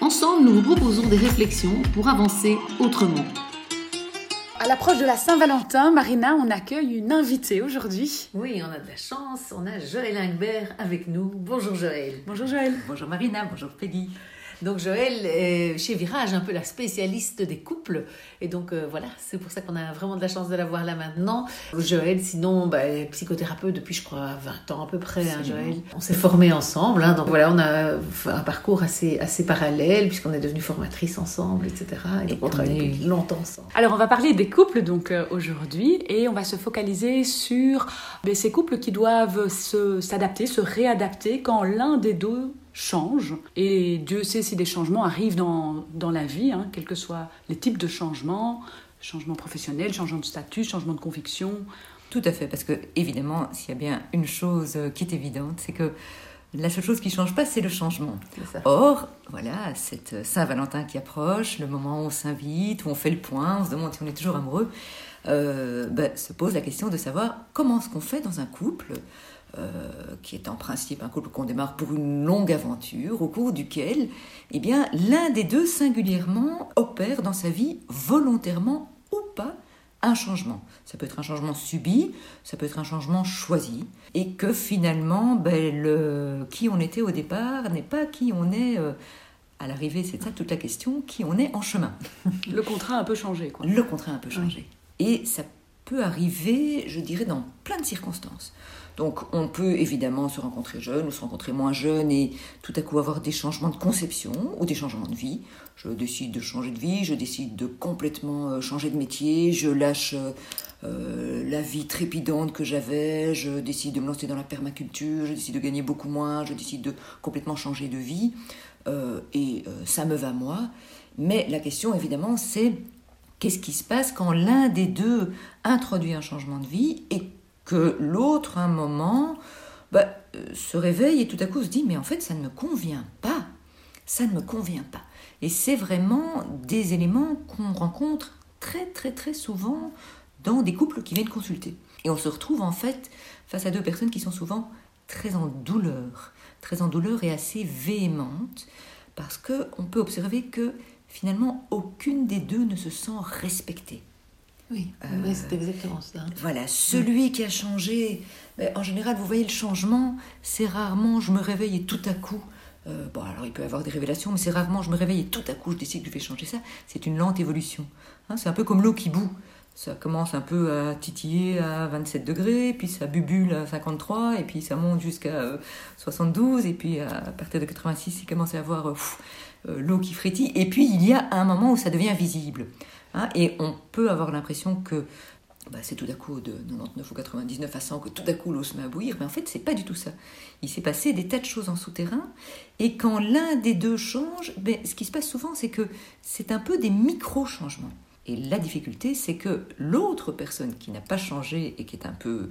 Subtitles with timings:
[0.00, 3.22] Ensemble, nous vous proposons des réflexions pour avancer autrement.
[4.58, 8.30] À l'approche de la Saint-Valentin, Marina, on accueille une invitée aujourd'hui.
[8.32, 11.30] Oui, on a de la chance, on a Joël Ingbert avec nous.
[11.34, 12.14] Bonjour Joël.
[12.26, 12.72] Bonjour Joël.
[12.88, 14.08] Bonjour Marina, bonjour Peggy.
[14.62, 18.04] Donc Joël est chez Virage un peu la spécialiste des couples.
[18.40, 20.64] Et donc euh, voilà, c'est pour ça qu'on a vraiment de la chance de la
[20.64, 21.46] voir là maintenant.
[21.76, 24.36] Joël, sinon, bah, psychothérapeute depuis je crois
[24.68, 25.76] 20 ans à peu près, hein, Joël.
[25.96, 27.94] On s'est formés ensemble, hein, donc voilà, on a
[28.26, 31.86] un parcours assez, assez parallèle puisqu'on est devenus formatrices ensemble, etc.
[32.24, 33.68] Et donc on travaille longtemps ensemble.
[33.74, 37.86] Alors on va parler des couples donc euh, aujourd'hui et on va se focaliser sur
[38.24, 43.34] ben, ces couples qui doivent s'adapter, se réadapter quand l'un des deux change.
[43.56, 47.28] Et Dieu sait si des changements arrivent dans, dans la vie, hein, quels que soient
[47.48, 48.62] les types de changements,
[49.00, 51.52] changement professionnel, changement de statut, changement de conviction.
[52.10, 55.54] Tout à fait, parce que évidemment, s'il y a bien une chose qui est évidente,
[55.58, 55.92] c'est que
[56.54, 58.18] la seule chose qui ne change pas, c'est le changement.
[58.64, 63.18] Or, voilà, cette Saint-Valentin qui approche, le moment où on s'invite, où on fait le
[63.18, 64.68] point, on se demande si on est toujours amoureux,
[65.26, 68.92] euh, ben, se pose la question de savoir comment est-ce qu'on fait dans un couple
[68.92, 68.96] euh,
[70.22, 74.08] qui est en principe un couple qu'on démarre pour une longue aventure, au cours duquel
[74.52, 79.56] eh bien, l'un des deux singulièrement opère dans sa vie volontairement ou pas
[80.02, 80.62] un changement.
[80.84, 82.12] Ça peut être un changement subi,
[82.42, 87.10] ça peut être un changement choisi, et que finalement, ben, le, qui on était au
[87.10, 88.92] départ n'est pas qui on est euh,
[89.58, 91.92] à l'arrivée, c'est ça toute la question, qui on est en chemin.
[92.50, 93.50] Le contrat a un peu changé.
[93.50, 93.66] Quoi.
[93.66, 94.66] Le contrat a un peu changé.
[94.98, 95.42] Et ça
[95.98, 98.52] arriver, je dirais, dans plein de circonstances.
[98.96, 102.82] Donc on peut évidemment se rencontrer jeune ou se rencontrer moins jeune et tout à
[102.82, 105.40] coup avoir des changements de conception ou des changements de vie.
[105.76, 109.70] Je décide de changer de vie, je décide de complètement euh, changer de métier, je
[109.70, 110.14] lâche
[110.84, 115.32] euh, la vie trépidante que j'avais, je décide de me lancer dans la permaculture, je
[115.32, 118.34] décide de gagner beaucoup moins, je décide de complètement changer de vie.
[118.86, 120.68] Euh, et ça me va moi.
[121.16, 122.74] Mais la question évidemment c'est
[123.40, 125.32] qu'est-ce qui se passe quand l'un des deux
[125.64, 127.24] introduit un changement de vie et
[127.64, 129.36] que l'autre, un moment,
[129.90, 130.06] bah,
[130.36, 132.48] euh, se réveille et tout à coup se dit mais en fait ça ne me
[132.48, 133.46] convient pas,
[134.06, 135.02] ça ne me convient pas.
[135.42, 139.92] Et c'est vraiment des éléments qu'on rencontre très très très souvent
[140.44, 141.76] dans des couples qui viennent consulter.
[142.04, 143.10] Et on se retrouve en fait
[143.46, 144.70] face à deux personnes qui sont souvent
[145.08, 148.68] très en douleur, très en douleur et assez véhémentes,
[149.16, 150.72] parce que on peut observer que
[151.10, 154.02] finalement aucune des deux ne se sent respectée.
[154.70, 156.20] Oui, euh, c'est exactement ça.
[156.36, 158.22] Voilà, celui qui a changé,
[158.76, 162.40] en général, vous voyez le changement, c'est rarement je me réveille et tout à coup,
[162.86, 165.20] euh, bon alors il peut y avoir des révélations, mais c'est rarement je me réveille
[165.20, 166.58] et tout à coup je décide que je vais changer ça.
[166.86, 167.84] C'est une lente évolution.
[168.28, 169.30] Hein, c'est un peu comme l'eau qui bout.
[169.74, 174.44] Ça commence un peu à titiller à 27 degrés, puis ça bubule à 53, et
[174.44, 175.58] puis ça monte jusqu'à
[175.96, 178.94] 72, euh, et puis à partir de 86, il commence à avoir
[179.64, 182.66] l'eau qui frétille, et puis il y a un moment où ça devient visible.
[183.14, 185.04] Hein, et on peut avoir l'impression que
[185.70, 188.52] bah, c'est tout à coup de 99 ou 99 à 100 que tout à coup
[188.52, 190.10] l'eau se met à bouillir, mais en fait c'est pas du tout ça.
[190.62, 192.28] Il s'est passé des tas de choses en souterrain,
[192.78, 195.86] et quand l'un des deux change, ben, ce qui se passe souvent c'est que
[196.22, 197.92] c'est un peu des micro-changements.
[198.26, 202.12] Et la difficulté c'est que l'autre personne qui n'a pas changé et qui est un
[202.12, 202.50] peu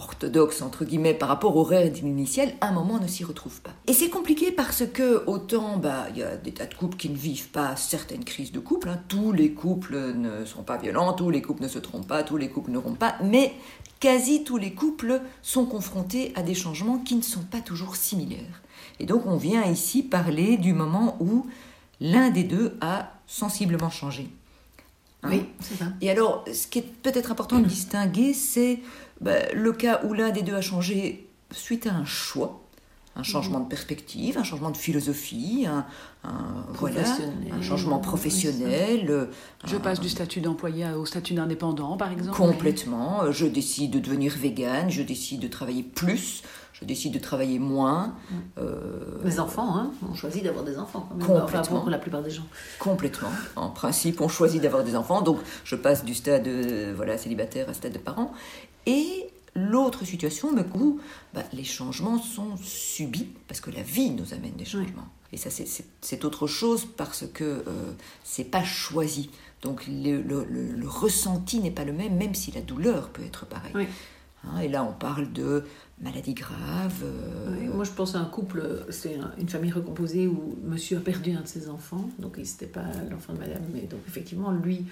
[0.00, 3.72] orthodoxe entre guillemets par rapport au rêve initial, un moment ne s'y retrouve pas.
[3.86, 7.10] Et c'est compliqué parce que autant bah il y a des tas de couples qui
[7.10, 9.00] ne vivent pas certaines crises de couple, hein.
[9.08, 12.36] tous les couples ne sont pas violents, tous les couples ne se trompent pas, tous
[12.36, 13.52] les couples ne rompent pas, mais
[14.00, 18.62] quasi tous les couples sont confrontés à des changements qui ne sont pas toujours similaires.
[18.98, 21.46] Et donc on vient ici parler du moment où
[22.00, 24.30] l'un des deux a sensiblement changé.
[25.22, 25.28] Hein.
[25.30, 25.86] oui, c'est ça.
[26.00, 28.80] Et alors, ce qui est peut-être important de distinguer, c'est
[29.20, 32.62] bah, le cas où l'un des deux a changé suite à un choix,
[33.16, 35.84] un changement de perspective, un changement de philosophie, un,
[36.74, 37.02] voilà,
[37.52, 39.28] un changement professionnel.
[39.64, 42.36] Je passe du statut d'employé au statut d'indépendant, par exemple.
[42.36, 43.30] Complètement.
[43.32, 46.42] Je décide de devenir végane, je décide de travailler plus,
[46.72, 48.14] je décide de travailler moins.
[48.58, 49.18] Euh...
[49.24, 51.08] Les enfants, hein on choisit d'avoir des enfants.
[51.20, 51.80] Complètement.
[51.80, 52.46] pour la plupart des gens.
[52.78, 53.30] Complètement.
[53.56, 55.20] En principe, on choisit d'avoir des enfants.
[55.20, 56.48] Donc, je passe du stade
[56.94, 58.32] voilà, célibataire à stade de parents.
[58.86, 61.00] Et l'autre situation, mais où
[61.34, 65.08] bah, les changements sont subis, parce que la vie nous amène des changements.
[65.32, 65.48] Et ça,
[66.00, 67.92] c'est autre chose parce que euh,
[68.24, 69.30] c'est pas choisi.
[69.62, 73.46] Donc le, le, le, ressenti n'est pas le même, même si la douleur peut être
[73.46, 73.86] pareille.
[74.44, 75.64] Hein, et là, on parle de
[76.00, 77.04] maladies graves.
[77.04, 81.32] Euh, moi, je pense à un couple, c'est une famille recomposée où monsieur a perdu
[81.32, 82.08] un de ses enfants.
[82.18, 84.86] Donc, il n'était pas l'enfant de madame, mais donc effectivement, lui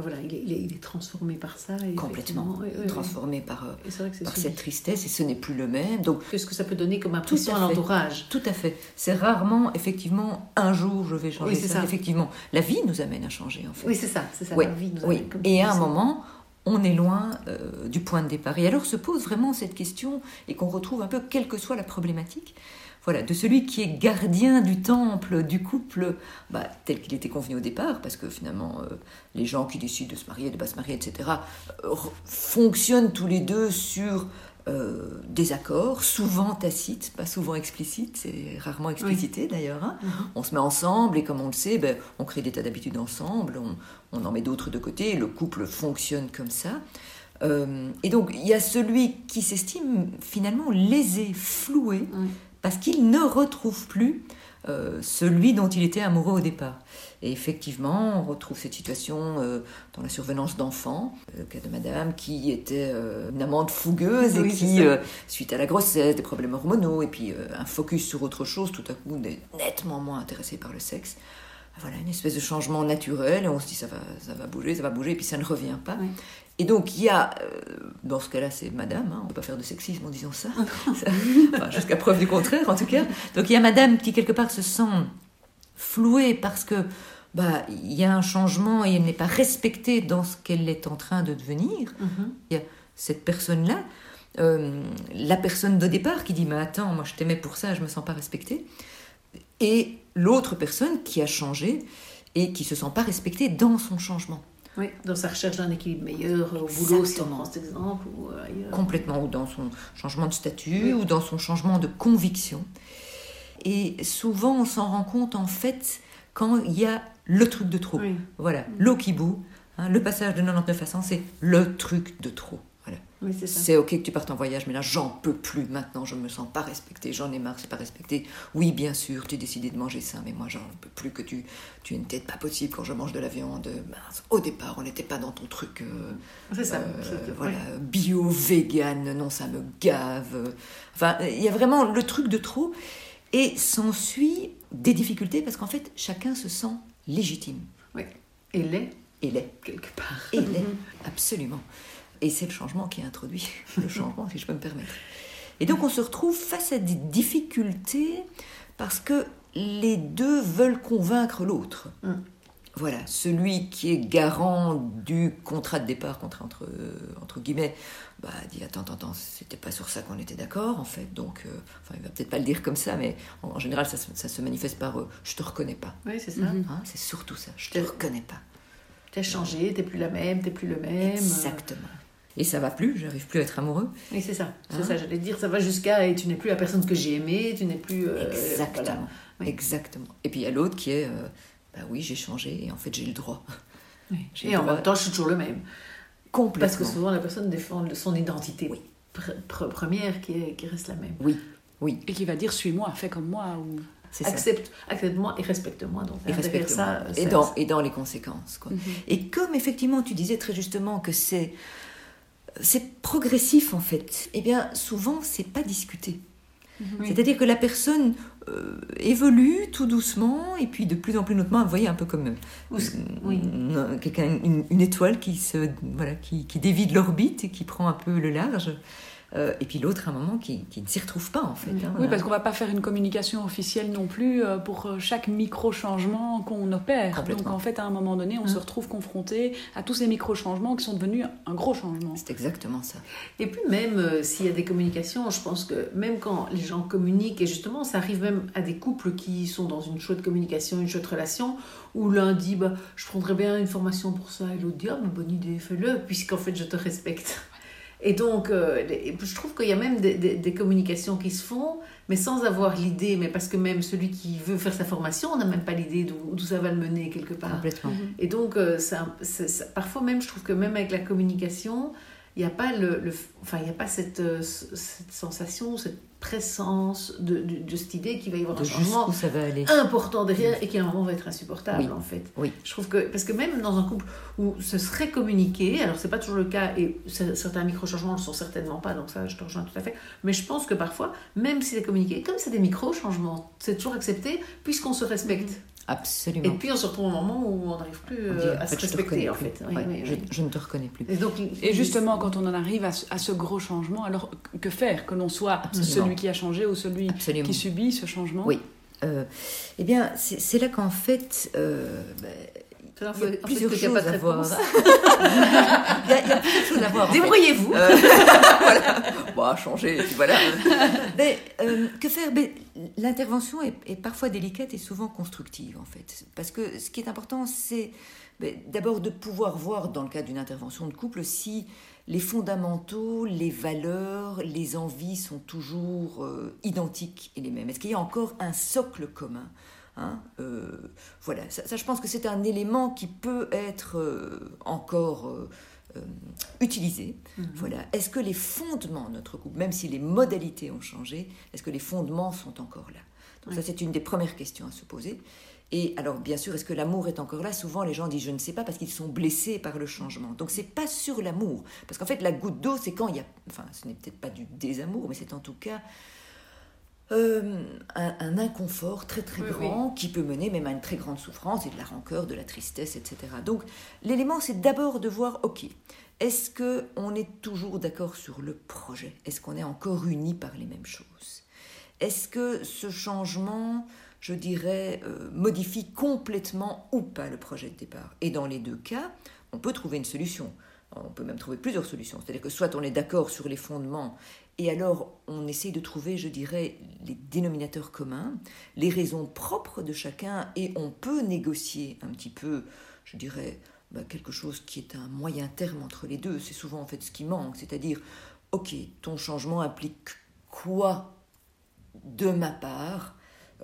[0.00, 1.76] voilà, il est, il, est, transformé par ça.
[1.96, 2.58] Complètement.
[2.86, 6.02] transformé par, euh, par cette tristesse et ce n'est plus le même.
[6.02, 8.76] Donc, Qu'est-ce que ça peut donner comme impression à, l'entourage Tout à fait.
[8.96, 11.68] C'est rarement, effectivement, un jour je vais changer ça.
[11.68, 11.84] ça.
[11.84, 13.86] Effectivement, la vie nous amène à changer, en fait.
[13.86, 14.24] Oui, c'est ça.
[14.32, 14.56] C'est ça.
[14.56, 15.24] La vie nous oui.
[15.44, 16.24] et à un moment,
[16.66, 18.58] on est loin euh, du point de départ.
[18.58, 21.76] Et alors se pose vraiment cette question, et qu'on retrouve un peu, quelle que soit
[21.76, 22.54] la problématique,
[23.08, 26.16] voilà, de celui qui est gardien du temple, du couple,
[26.50, 28.96] bah, tel qu'il était convenu au départ, parce que finalement, euh,
[29.34, 31.30] les gens qui décident de se marier, de ne pas se marier, etc.,
[31.84, 31.94] euh,
[32.26, 34.26] fonctionnent tous les deux sur
[34.68, 39.82] euh, des accords, souvent tacites, pas souvent explicites, c'est rarement explicité d'ailleurs.
[39.82, 39.96] Hein.
[40.02, 40.10] Mhm.
[40.34, 42.98] On se met ensemble et comme on le sait, ben, on crée des tas d'habitudes
[42.98, 43.58] ensemble,
[44.12, 46.82] on, en met d'autres de côté, le couple fonctionne comme ça.
[48.02, 52.06] et donc il y a celui qui s'estime finalement lésé, floué,
[52.62, 54.24] parce qu'il ne retrouve plus
[54.68, 56.80] euh, celui dont il était amoureux au départ.
[57.22, 59.60] Et effectivement, on retrouve cette situation euh,
[59.94, 64.48] dans la survenance d'enfants, le cas de madame qui était euh, une amante fougueuse et
[64.48, 64.80] qui,
[65.26, 68.84] suite à la grossesse, des problèmes hormonaux et puis un focus sur autre chose, tout
[68.88, 69.16] à coup
[69.56, 71.16] nettement moins intéressée par le sexe.
[71.80, 74.74] Voilà, une espèce de changement naturel et on se dit ça va, ça va bouger,
[74.74, 75.96] ça va bouger et puis ça ne revient pas.
[76.58, 77.60] Et donc, il y a, euh,
[78.02, 80.32] dans ce cas-là, c'est madame, hein, on ne peut pas faire de sexisme en disant
[80.32, 80.48] ça,
[81.70, 83.04] jusqu'à preuve du contraire en tout cas.
[83.36, 84.82] Donc, il y a madame qui, quelque part, se sent
[85.76, 86.84] flouée parce que
[87.34, 90.88] bah, il y a un changement et elle n'est pas respectée dans ce qu'elle est
[90.88, 91.90] en train de devenir.
[91.90, 92.28] Mm-hmm.
[92.50, 92.62] Il y a
[92.96, 93.78] cette personne-là,
[94.40, 94.82] euh,
[95.14, 97.86] la personne de départ qui dit Mais attends, moi je t'aimais pour ça, je me
[97.86, 98.66] sens pas respectée.
[99.60, 101.84] Et l'autre personne qui a changé
[102.34, 104.42] et qui se sent pas respectée dans son changement.
[104.76, 108.28] Oui, dans sa recherche d'un équilibre meilleur au boulot, si on prend cet exemple, ou
[108.30, 108.70] ailleurs.
[108.70, 112.64] Complètement, ou dans son changement de statut, ou dans son changement de conviction.
[113.64, 116.00] Et souvent, on s'en rend compte, en fait,
[116.32, 118.00] quand il y a le truc de trop.
[118.38, 119.42] Voilà, l'eau qui bout,
[119.78, 122.60] hein, le passage de 99 à 100, c'est le truc de trop
[123.46, 126.28] c'est ok que tu partes en voyage, mais là j'en peux plus maintenant, je me
[126.28, 128.24] sens pas respectée, j'en ai marre, c'est pas respecté.
[128.54, 131.22] Oui, bien sûr, tu as décidé de manger ça, mais moi j'en peux plus que
[131.22, 131.44] tu,
[131.82, 133.68] tu une tête pas possible quand je mange de la viande.
[134.30, 135.82] au départ, on n'était pas dans ton truc.
[135.82, 136.12] Euh,
[136.52, 136.76] c'est ça.
[136.76, 140.54] Euh, voilà, bio, vegan, non, ça me gave.
[140.94, 142.72] Enfin, il y a vraiment le truc de trop,
[143.32, 146.76] et s'ensuit des difficultés parce qu'en fait, chacun se sent
[147.06, 147.60] légitime.
[147.94, 148.02] Oui,
[148.54, 148.90] et l'est.
[149.22, 149.52] Et l'est.
[149.64, 150.28] Quelque part.
[150.32, 150.64] Et l'est,
[151.04, 151.60] absolument.
[152.20, 154.92] Et c'est le changement qui est introduit, le changement, si je peux me permettre.
[155.60, 158.22] Et donc on se retrouve face à des difficultés
[158.76, 161.90] parce que les deux veulent convaincre l'autre.
[162.02, 162.14] Mm.
[162.74, 166.64] Voilà, celui qui est garant du contrat de départ contre, entre,
[167.20, 167.74] entre guillemets,
[168.20, 171.42] bah, dit attends, attends, attends, c'était pas sur ça qu'on était d'accord en fait, donc,
[171.44, 171.50] euh,
[171.82, 174.42] enfin, il va peut-être pas le dire comme ça, mais en, général, ça, ça, se
[174.42, 175.96] manifeste par euh, je te reconnais pas.
[176.06, 176.42] Oui, c'est ça.
[176.44, 178.40] Hein, c'est surtout ça, je te reconnais pas.
[179.10, 181.16] T'as changé, t'es plus la même, t'es plus le même.
[181.16, 181.88] Exactement
[182.38, 183.90] et ça va plus, j'arrive plus à être amoureux.
[184.12, 186.48] Oui, c'est ça, c'est hein ça, j'allais dire, ça va jusqu'à et tu n'es plus
[186.48, 188.08] la personne que j'ai aimée, tu n'es plus.
[188.08, 189.08] Euh, exactement,
[189.44, 190.06] exactement.
[190.22, 191.26] Et puis il y a l'autre qui est, euh,
[191.74, 193.44] bah oui, j'ai changé et en fait j'ai le droit.
[194.42, 195.60] Et en même temps, je suis toujours le même.
[196.32, 196.60] Complètement.
[196.60, 198.80] Parce que souvent la personne défend son identité oui.
[199.48, 201.14] première qui, est, qui reste la même.
[201.20, 201.36] Oui,
[201.82, 202.00] oui.
[202.06, 203.80] Et qui va dire suis-moi, fais comme moi ou.
[204.24, 206.04] Accepte, accepte-moi et respecte-moi.
[206.04, 207.04] Donc, et respecte ça.
[207.18, 208.56] Et dans, et dans les conséquences.
[208.58, 208.72] Quoi.
[208.72, 208.78] Mhm.
[209.08, 211.52] Et comme effectivement tu disais très justement que c'est
[212.60, 214.30] c'est progressif en fait.
[214.34, 216.20] Eh bien, souvent, c'est pas discuté.
[216.80, 217.06] Mhm.
[217.06, 218.14] C'est-à-dire que la personne
[218.48, 222.04] euh, évolue tout doucement et puis de plus en plus notamment, vous voyez, un peu
[222.04, 222.34] comme
[222.72, 222.78] euh,
[223.30, 227.92] une, une, étoile qui se voilà, qui, qui dévie de l'orbite et qui prend un
[227.92, 228.76] peu le large.
[229.36, 231.70] Euh, et puis l'autre, à un moment, qui, qui, ne s'y retrouve pas, en fait.
[231.70, 234.86] Hein, oui, parce qu'on ne va pas faire une communication officielle non plus euh, pour
[234.86, 237.22] euh, chaque micro-changement qu'on opère.
[237.24, 240.76] Donc, en fait, à un moment donné, on se retrouve confronté à tous ces micro-changements
[240.76, 242.14] qui sont devenus un gros changement.
[242.16, 242.98] C'est exactement ça.
[243.38, 246.80] Et puis, même s'il y a des communications, je pense que même quand les gens
[246.80, 250.80] communiquent, et justement, ça arrive même à des couples qui sont dans une chouette communication,
[250.80, 251.56] une chouette relation,
[251.94, 254.96] où l'un dit bah, Je prendrais bien une formation pour ça, et l'autre dit Ah,
[254.96, 257.42] bonne idée, fais-le, puisqu'en fait, je te respecte.
[258.00, 258.86] Et donc, euh,
[259.20, 261.78] je trouve qu'il y a même des, communications qui se font,
[262.08, 265.36] mais sans avoir l'idée, mais parce que même celui qui veut faire sa formation, on
[265.36, 267.52] n'a même pas l'idée d'où ça va le mener quelque part.
[267.56, 267.92] Complètement.
[268.18, 269.16] Et donc, euh, ça,
[269.74, 271.92] parfois même, je trouve que même avec la communication,
[272.36, 275.76] il n'y a pas le, le- enfin il y a pas cette, euh, cette sensation,
[275.76, 279.20] cette présence de, de, de cette idée qu'il va y avoir De un changement jusqu'où
[279.20, 279.64] ça va aller.
[279.68, 281.90] important derrière et qui à un moment va être insupportable Oui.
[281.90, 282.24] en fait.
[282.36, 282.52] Oui.
[282.64, 284.04] Je trouve que parce que même dans un couple
[284.38, 287.00] où ce serait communiqué, alors c'est pas toujours le cas et
[287.34, 289.80] certains micro changements ne le sont certainement pas, donc ça je te rejoins tout à
[289.80, 289.94] fait.
[290.24, 293.76] Mais je pense que parfois, même si c'est communiqué, comme c'est des micro changements, c'est
[293.76, 295.50] toujours accepté puisqu'on se respecte.
[295.50, 295.54] Et
[295.90, 296.56] Absolument.
[296.58, 298.66] puis on se retrouve au moment où on n'arrive plus On euh, dit, à en
[298.66, 299.44] se fait, je te respecter en plus.
[299.46, 299.64] fait.
[299.68, 300.22] Oui, Ouais, oui, je, oui.
[300.30, 301.06] je ne te reconnais plus.
[301.08, 304.30] Et donc Et justement, quand on en arrive à ce, à ce gros changement, alors
[304.60, 305.90] que faire Que l'on soit Absolument.
[306.04, 307.46] celui qui a changé ou celui Absolument.
[307.46, 308.44] qui subit ce changement?
[308.46, 308.60] Oui.
[309.04, 309.24] Euh,
[309.78, 312.28] eh bien, c'est c'est là qu'en fait, euh, ben,
[313.22, 314.44] il y a plusieurs choses de à voir.
[316.04, 317.10] il, y a, plusieurs choses à voir.
[317.12, 317.72] Débrouillez-vous.
[317.74, 317.96] Euh,
[318.60, 319.02] voilà.
[319.34, 320.36] Bon, changer, et puis voilà.
[321.16, 322.30] Mais euh, que faire?
[322.96, 326.24] L'intervention est, est parfois délicate et souvent constructive, en fait.
[326.34, 327.92] Parce que ce qui est important, c'est
[328.40, 331.66] ben, d'abord de pouvoir voir, dans le cadre d'une intervention de couple, si
[332.06, 337.68] les fondamentaux, les valeurs, les envies sont toujours euh, identiques et les mêmes.
[337.68, 339.50] Est-ce qu'il y a encore un socle commun?
[339.98, 344.56] Hein, euh, voilà, ça, ça, je pense que c'est un élément qui peut être euh,
[344.64, 345.48] encore euh,
[346.60, 347.16] utilisé.
[347.54, 347.78] Voilà.
[347.92, 351.70] Est-ce que les fondements de notre couple, même si les modalités ont changé, est-ce que
[351.70, 353.00] les fondements sont encore là?
[353.44, 355.20] Donc ça, c'est une des premières questions à se poser.
[355.72, 357.52] Et alors, bien sûr, est-ce que l'amour est encore là?
[357.52, 360.32] Souvent, les gens disent je ne sais pas parce qu'ils sont blessés par le changement.
[360.32, 363.20] Donc, c'est pas sur l'amour, parce qu'en fait, la goutte d'eau, c'est quand il y
[363.20, 365.80] a, enfin, ce n'est peut-être pas du désamour, mais c'est en tout cas
[367.10, 367.62] euh,
[367.94, 371.18] un, un inconfort très très Oui, grand qui peut mener même à une très grande
[371.18, 373.16] souffrance et de la rancœur, de la tristesse, etc.
[373.44, 373.62] Donc
[374.02, 375.64] l'élément c'est d'abord de voir, ok,
[376.20, 379.14] est-ce que on est toujours d'accord sur le projet?
[379.24, 381.44] Est-ce qu'on est encore unis par les mêmes choses?
[382.00, 383.86] Est-ce que ce changement,
[384.20, 388.14] je dirais, euh, modifie complètement ou pas le projet de départ?
[388.20, 389.12] Et dans les deux cas,
[389.52, 390.52] on peut trouver une solution.
[390.94, 392.18] On peut même trouver plusieurs solutions.
[392.22, 394.16] C'est-à-dire que soit on est d'accord sur les fondements
[394.58, 396.74] et alors, on essaye de trouver, je dirais,
[397.06, 398.34] les dénominateurs communs,
[398.76, 402.64] les raisons propres de chacun, et on peut négocier un petit peu,
[403.04, 403.58] je dirais,
[403.90, 406.38] bah, quelque chose qui est un moyen terme entre les deux.
[406.38, 408.00] C'est souvent en fait ce qui manque, c'est-à-dire,
[408.52, 410.10] ok, ton changement implique
[410.50, 411.14] quoi
[412.04, 413.14] de ma part?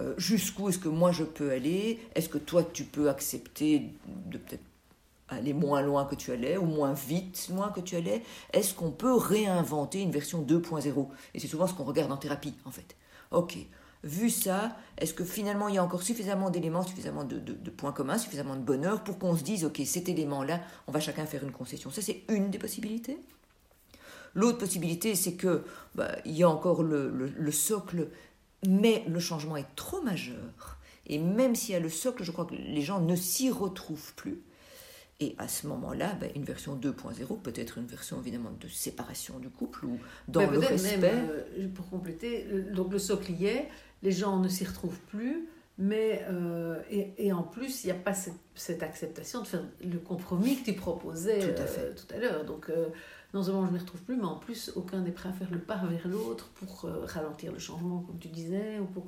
[0.00, 2.00] Euh, Jusqu'où est-ce que moi je peux aller?
[2.14, 3.92] Est-ce que toi tu peux accepter
[4.26, 4.64] de peut-être
[5.28, 8.22] aller moins loin que tu allais, ou moins vite loin que tu allais?
[8.52, 12.54] Est-ce qu'on peut réinventer une version 2.0 Et c'est souvent ce qu'on regarde en thérapie,
[12.64, 12.96] en fait.
[13.34, 13.56] Ok,
[14.04, 17.38] vu ça, est-ce que finalement il y a encore suffisamment d'éléments, suffisamment de,
[17.70, 21.26] points communs, suffisamment de bonheur pour qu'on se dise, ok, cet élément-là, on va chacun
[21.26, 23.18] faire une concession Ça, c'est une des possibilités.
[24.34, 25.64] L'autre possibilité, c'est que
[25.94, 28.08] bah, il y a encore le, le- le socle,
[28.66, 30.78] mais le changement est trop majeur.
[31.06, 34.14] Et même s'il y a le socle, je crois que les gens ne s'y retrouvent
[34.14, 34.40] plus.
[35.20, 39.38] Et à ce moment-là, bah, une version 2.0 peut être une version évidemment de séparation
[39.38, 40.96] du couple ou dans Mais le respect.
[40.98, 43.68] même, euh, pour compléter, le- donc le socle y est,
[44.02, 47.96] les gens ne s'y retrouvent plus, mais euh, et, et en plus, il n'y a
[48.00, 52.18] pas cette, cette acceptation de faire le compromis que tu proposais Tout à euh, à
[52.18, 52.44] l'heure.
[52.44, 52.70] Donc,
[53.32, 55.50] non seulement je ne m'y retrouve plus, mais en plus, aucun n'est prêt à faire
[55.50, 59.06] le pas vers l'autre pour ralentir le changement, comme tu disais, ou pour...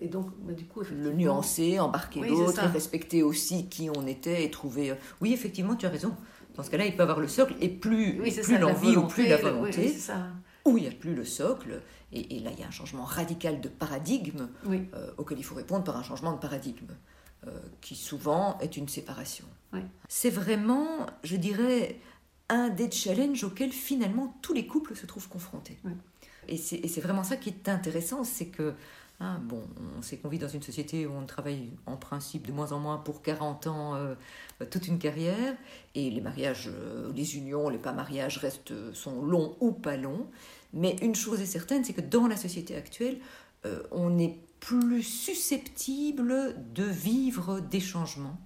[0.00, 1.16] Et donc, bah, du coup, le effectivement...
[1.16, 4.90] nuancer, embarquer Oui, l'autre, respecter aussi qui on était et trouver.
[4.90, 6.14] euh, Oui, effectivement, tu as raison.
[6.54, 9.26] Dans ce cas-là, il peut avoir le socle et plus, Oui, plus l'envie ou plus
[9.26, 10.26] la le- volonté, oui, ça.
[10.66, 11.82] ou il n'y a plus le socle.
[12.12, 15.44] Et, et là, il y a un changement radical de paradigme Oui, euh, auquel il
[15.44, 16.94] faut répondre par un changement de paradigme,
[17.46, 17.50] euh,
[17.80, 19.44] qui souvent est une séparation.
[20.08, 20.86] C'est vraiment,
[21.22, 21.98] je dirais,
[22.48, 25.76] un des challenges auxquels finalement tous les couples se trouvent confrontés.
[25.84, 25.92] Oui.
[26.48, 28.72] Et c'est et c'est vraiment ça qui est intéressant, c'est que,
[29.20, 29.62] hein, bon,
[29.96, 32.78] on sait qu'on vit dans une société où on travaille en principe de moins en
[32.78, 34.14] moins pour 40 ans, euh,
[34.70, 35.54] toute une carrière,
[35.94, 39.96] et les mariages, euh, les unions, les pas mariages restent, euh, sont longs ou pas
[39.96, 40.26] longs.
[40.72, 43.18] Mais une chose est certaine, c'est que dans la société actuelle,
[43.90, 48.38] on est plus susceptible de vivre des changements.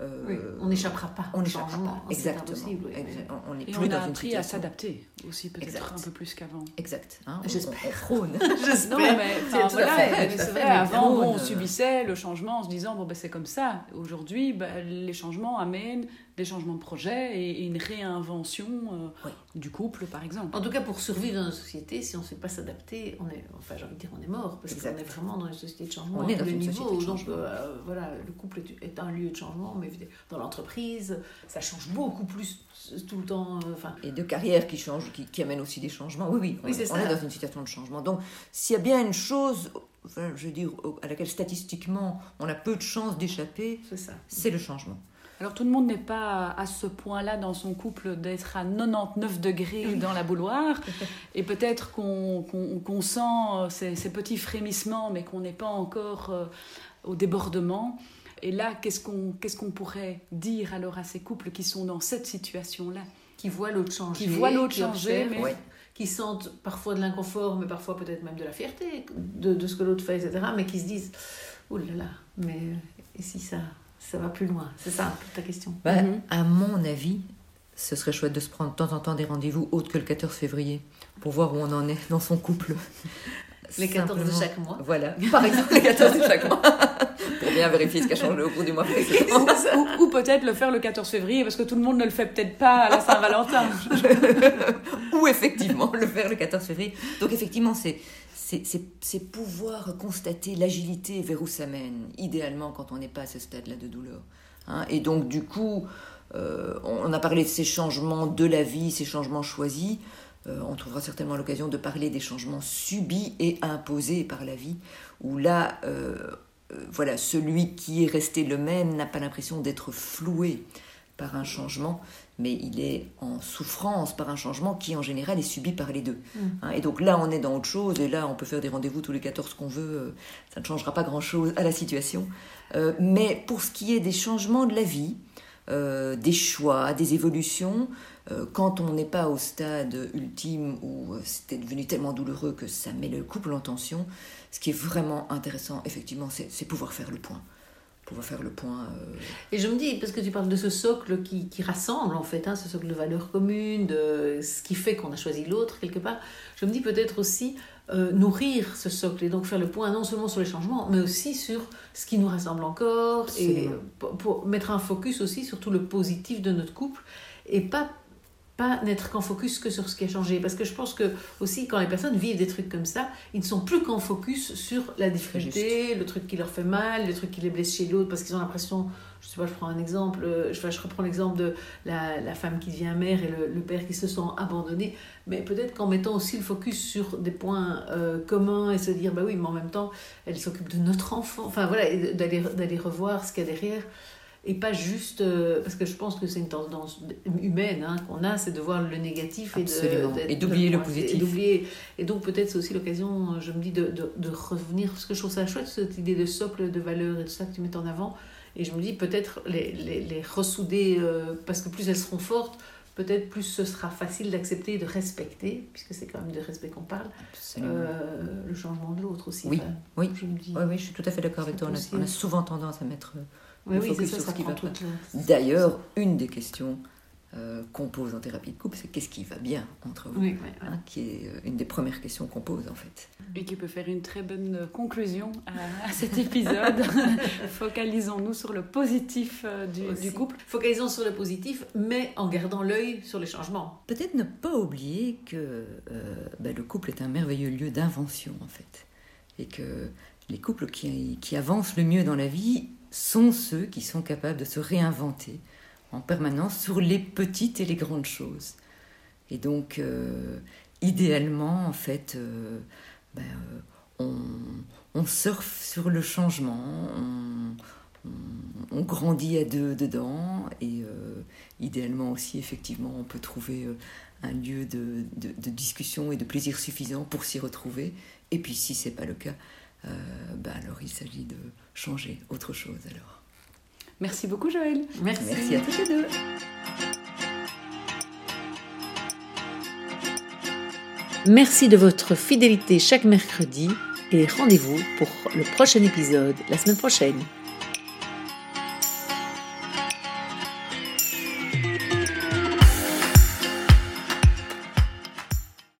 [0.00, 0.38] Euh, oui.
[0.60, 2.02] on n'échappera pas on n'échappera pas.
[2.08, 2.42] C'est Exactement.
[2.56, 2.86] impossible.
[2.86, 3.04] oui.
[3.48, 6.10] On n'est Et plus on dans a une appris à s'adapter aussi, peut-être un peu
[6.10, 6.64] plus qu'avant.
[6.78, 7.20] Exact.
[7.26, 7.78] hein, J'espère.
[7.92, 8.38] Frône.
[8.90, 9.96] Non, mais enfin, voilà,
[10.30, 13.84] c'est vrai, avant, on subissait le changement en se disant, bon, ben, c'est comme ça.
[13.94, 16.06] Aujourd'hui, ben, les changements amènent
[16.42, 19.30] des changements de projet et, et une réinvention euh, Oui.
[19.54, 20.56] du couple, par exemple.
[20.56, 23.28] En tout cas, pour survivre dans une société, si on ne sait pas s'adapter, on
[23.28, 25.52] est, enfin, j'ai envie de dire, on est mort, parce qu'on est vraiment dans une
[25.54, 27.34] société de changement On est dans une société de donc, changement.
[27.36, 29.90] euh, voilà, le couple est, est un lieu de changement, mais
[30.30, 32.64] dans l'entreprise, ça change beaucoup plus
[33.06, 33.60] tout le temps.
[33.66, 36.28] euh, Enfin, Et de carrière qui change, qui, qui amène aussi des changements.
[36.30, 37.02] Oui, oui, on, Oui, c'est on ça.
[37.04, 38.00] est dans une situation de changement.
[38.02, 38.20] Donc,
[38.50, 39.70] s'il y a bien une chose,
[40.04, 40.70] enfin, je veux dire,
[41.02, 44.12] à laquelle statistiquement on a peu de chances d'échapper, c'est ça.
[44.26, 44.98] c'est le changement.
[45.42, 49.40] Alors tout le monde n'est pas à ce point-là dans son couple d'être à 99
[49.40, 50.80] degrés dans la bouloire.
[51.34, 52.44] Et peut-être qu'on
[53.00, 56.44] sent ces, petits frémissements, mais qu'on n'est pas encore euh,
[57.02, 57.98] au débordement.
[58.40, 63.00] Et là, qu'est-ce qu'on pourrait dire alors à ces couples qui sont dans cette situation-là?
[63.36, 64.24] Qui voient l'autre changer.
[64.24, 65.56] Qui voient l'autre changer, mais...
[65.92, 69.74] Qui sentent parfois de l'inconfort, mais parfois peut-être même de la fierté de, de ce
[69.74, 70.40] que l'autre fait, etc.
[70.56, 71.10] Mais qui se disent,
[71.68, 72.60] oh là là, mais
[73.16, 73.58] et si ça,
[74.10, 76.20] ça va plus loin C'est ça ta question bah, mhm.
[76.30, 77.20] À mon avis,
[77.76, 80.04] ce serait chouette de se prendre de temps en temps des rendez-vous autres que le
[80.04, 80.80] 14 février
[81.20, 82.74] pour voir où on en est dans son couple.
[83.78, 84.78] Les 14 de chaque mois.
[84.84, 86.60] Voilà, par exemple, les 14 de chaque mois.
[87.40, 89.46] pour bien vérifier ce qui a changé au cours du mois précédent.
[89.76, 92.10] ou, ou peut-être le faire le 14 février, parce que tout le monde ne le
[92.10, 93.64] fait peut-être pas à la Saint-Valentin.
[95.12, 96.94] ou effectivement, le faire le 14 février.
[97.20, 97.98] Donc effectivement, c'est
[98.64, 103.38] c'est pouvoir constater l'agilité vers où ça mène, idéalement quand on n'est pas à ce
[103.38, 104.20] stade-là de douleur.
[104.68, 104.86] Hein.
[104.88, 105.86] et donc, du coup,
[106.34, 109.98] euh, on a parlé de ces changements de la vie, ces changements choisis.
[110.46, 114.76] Euh, on trouvera certainement l'occasion de parler des changements subis et imposés par la vie,
[115.20, 116.16] où là, euh,
[116.90, 120.64] voilà, celui qui est resté le même n'a pas l'impression d'être floué
[121.16, 122.00] par un changement,
[122.38, 126.00] mais il est en souffrance par un changement qui en général est subi par les
[126.00, 126.18] deux.
[126.34, 126.40] Mm.
[126.62, 128.68] Hein, et donc là, on est dans autre chose, et là, on peut faire des
[128.68, 130.14] rendez-vous tous les 14 qu'on veut, euh,
[130.52, 132.26] ça ne changera pas grand-chose à la situation.
[132.74, 135.16] Euh, mais pour ce qui est des changements de la vie,
[135.70, 137.88] euh, des choix, des évolutions,
[138.52, 143.08] quand on n'est pas au stade ultime où c'était devenu tellement douloureux que ça met
[143.08, 144.06] le couple en tension,
[144.52, 147.42] ce qui est vraiment intéressant, effectivement, c'est pouvoir faire le point
[148.12, 148.84] va faire le point.
[148.84, 149.16] Euh.
[149.52, 152.22] Et je me dis, parce que tu parles de ce socle qui, qui rassemble en
[152.22, 155.78] fait, hein, ce socle de valeurs communes, de ce qui fait qu'on a choisi l'autre
[155.80, 156.16] quelque part,
[156.56, 157.56] je me dis peut-être aussi
[157.90, 161.00] euh, nourrir ce socle et donc faire le point non seulement sur les changements, mais
[161.00, 161.60] aussi sur
[161.94, 166.40] ce qui nous rassemble encore et pour mettre un focus aussi sur tout le positif
[166.40, 167.02] de notre couple
[167.46, 167.90] et pas
[168.84, 170.40] n'être qu'en focus que sur ce qui a changé.
[170.40, 173.40] Parce que je pense que aussi, quand les personnes vivent des trucs comme ça, ils
[173.40, 177.14] ne sont plus qu'en focus sur la difficulté, le truc qui leur fait mal, le
[177.14, 178.88] truc qui les blesse chez l'autre, parce qu'ils ont l'impression,
[179.20, 181.54] je sais pas, je prends un exemple, euh, je, je reprends l'exemple de
[181.86, 185.74] la, la, femme qui devient mère et le, père qui se sent abandonné, mais peut-être
[185.74, 189.34] qu'en mettant aussi le focus sur des points euh, communs et se dire, bah oui,
[189.34, 189.90] mais en même temps,
[190.26, 191.84] elle s'occupe de notre enfant, enfin voilà,
[192.14, 193.82] d'aller revoir ce qu'il y a derrière
[194.44, 197.00] et pas juste euh, parce que je pense que c'est une tendance
[197.40, 201.38] humaine hein, qu'on a, c'est de voir le négatif et d'oublier le positif.
[201.38, 201.66] Et,
[201.98, 205.14] et donc peut-être c'est aussi l'occasion, je me dis, de, de, de, revenir, parce que
[205.14, 207.60] je trouve ça chouette, cette idée de socle de valeur et tout ça que tu
[207.60, 208.16] mets en avant.
[208.56, 212.18] Et je me dis peut-être les, les, les ressouder, euh, parce que plus elles seront
[212.18, 212.58] fortes,
[212.96, 216.68] peut-être plus ce sera facile d'accepter et de respecter, puisque c'est quand même de respect
[216.68, 217.06] qu'on parle,
[217.58, 219.48] euh, le changement de l'autre aussi.
[219.48, 219.60] Oui,
[219.96, 220.10] oui.
[220.14, 221.68] Je me dis, oui, oui, je suis tout à fait d'accord avec toi.
[221.70, 223.14] On a, on a, souvent tendance à mettre
[223.66, 224.72] oui, oui, c'est ça, ça qui va pas.
[225.14, 226.78] D'ailleurs, une des questions
[227.34, 230.78] euh, qu'on pose en thérapie de couple, c'est qu'est-ce qui va bien entre vous hein,
[230.84, 233.08] Qui est euh, une des premières questions qu'on pose en fait.
[233.34, 236.82] Et qui peut faire une très bonne conclusion à, cet épisode.
[237.48, 240.36] Focalisons-nous sur le positif euh, du, couple.
[240.46, 243.82] Focalisons sur le positif, mais en gardant l'œil sur les changements.
[243.86, 245.64] Peut-être ne pas oublier que
[246.38, 248.86] ben, le couple est un merveilleux lieu d'invention en fait.
[249.38, 249.88] Et que
[250.28, 254.38] les couples qui, qui avancent le mieux dans la vie sont ceux qui sont capables
[254.38, 255.40] de se réinventer
[255.92, 258.54] en permanence sur les petites et les grandes choses.
[259.30, 260.38] Et donc, euh,
[260.82, 262.58] idéalement, en fait, euh,
[263.14, 263.22] ben,
[264.00, 264.04] euh,
[264.94, 266.88] on, surfe sur le changement,
[268.70, 270.82] on, grandit à deux dedans, et
[271.60, 273.68] idéalement aussi, effectivement, on peut trouver
[274.22, 277.94] un lieu de, de, discussion et de plaisir suffisant pour s'y retrouver.
[278.30, 279.34] Et puis, si ce n'est pas le cas,
[279.84, 279.90] euh,
[280.36, 281.36] bah alors il s'agit de
[281.74, 283.22] changer autre chose alors.
[284.00, 284.82] Merci beaucoup Joël.
[285.02, 286.06] Merci, Merci à tous les deux.
[291.26, 293.68] Merci de votre fidélité chaque mercredi
[294.10, 297.22] et rendez-vous pour le prochain épisode la semaine prochaine.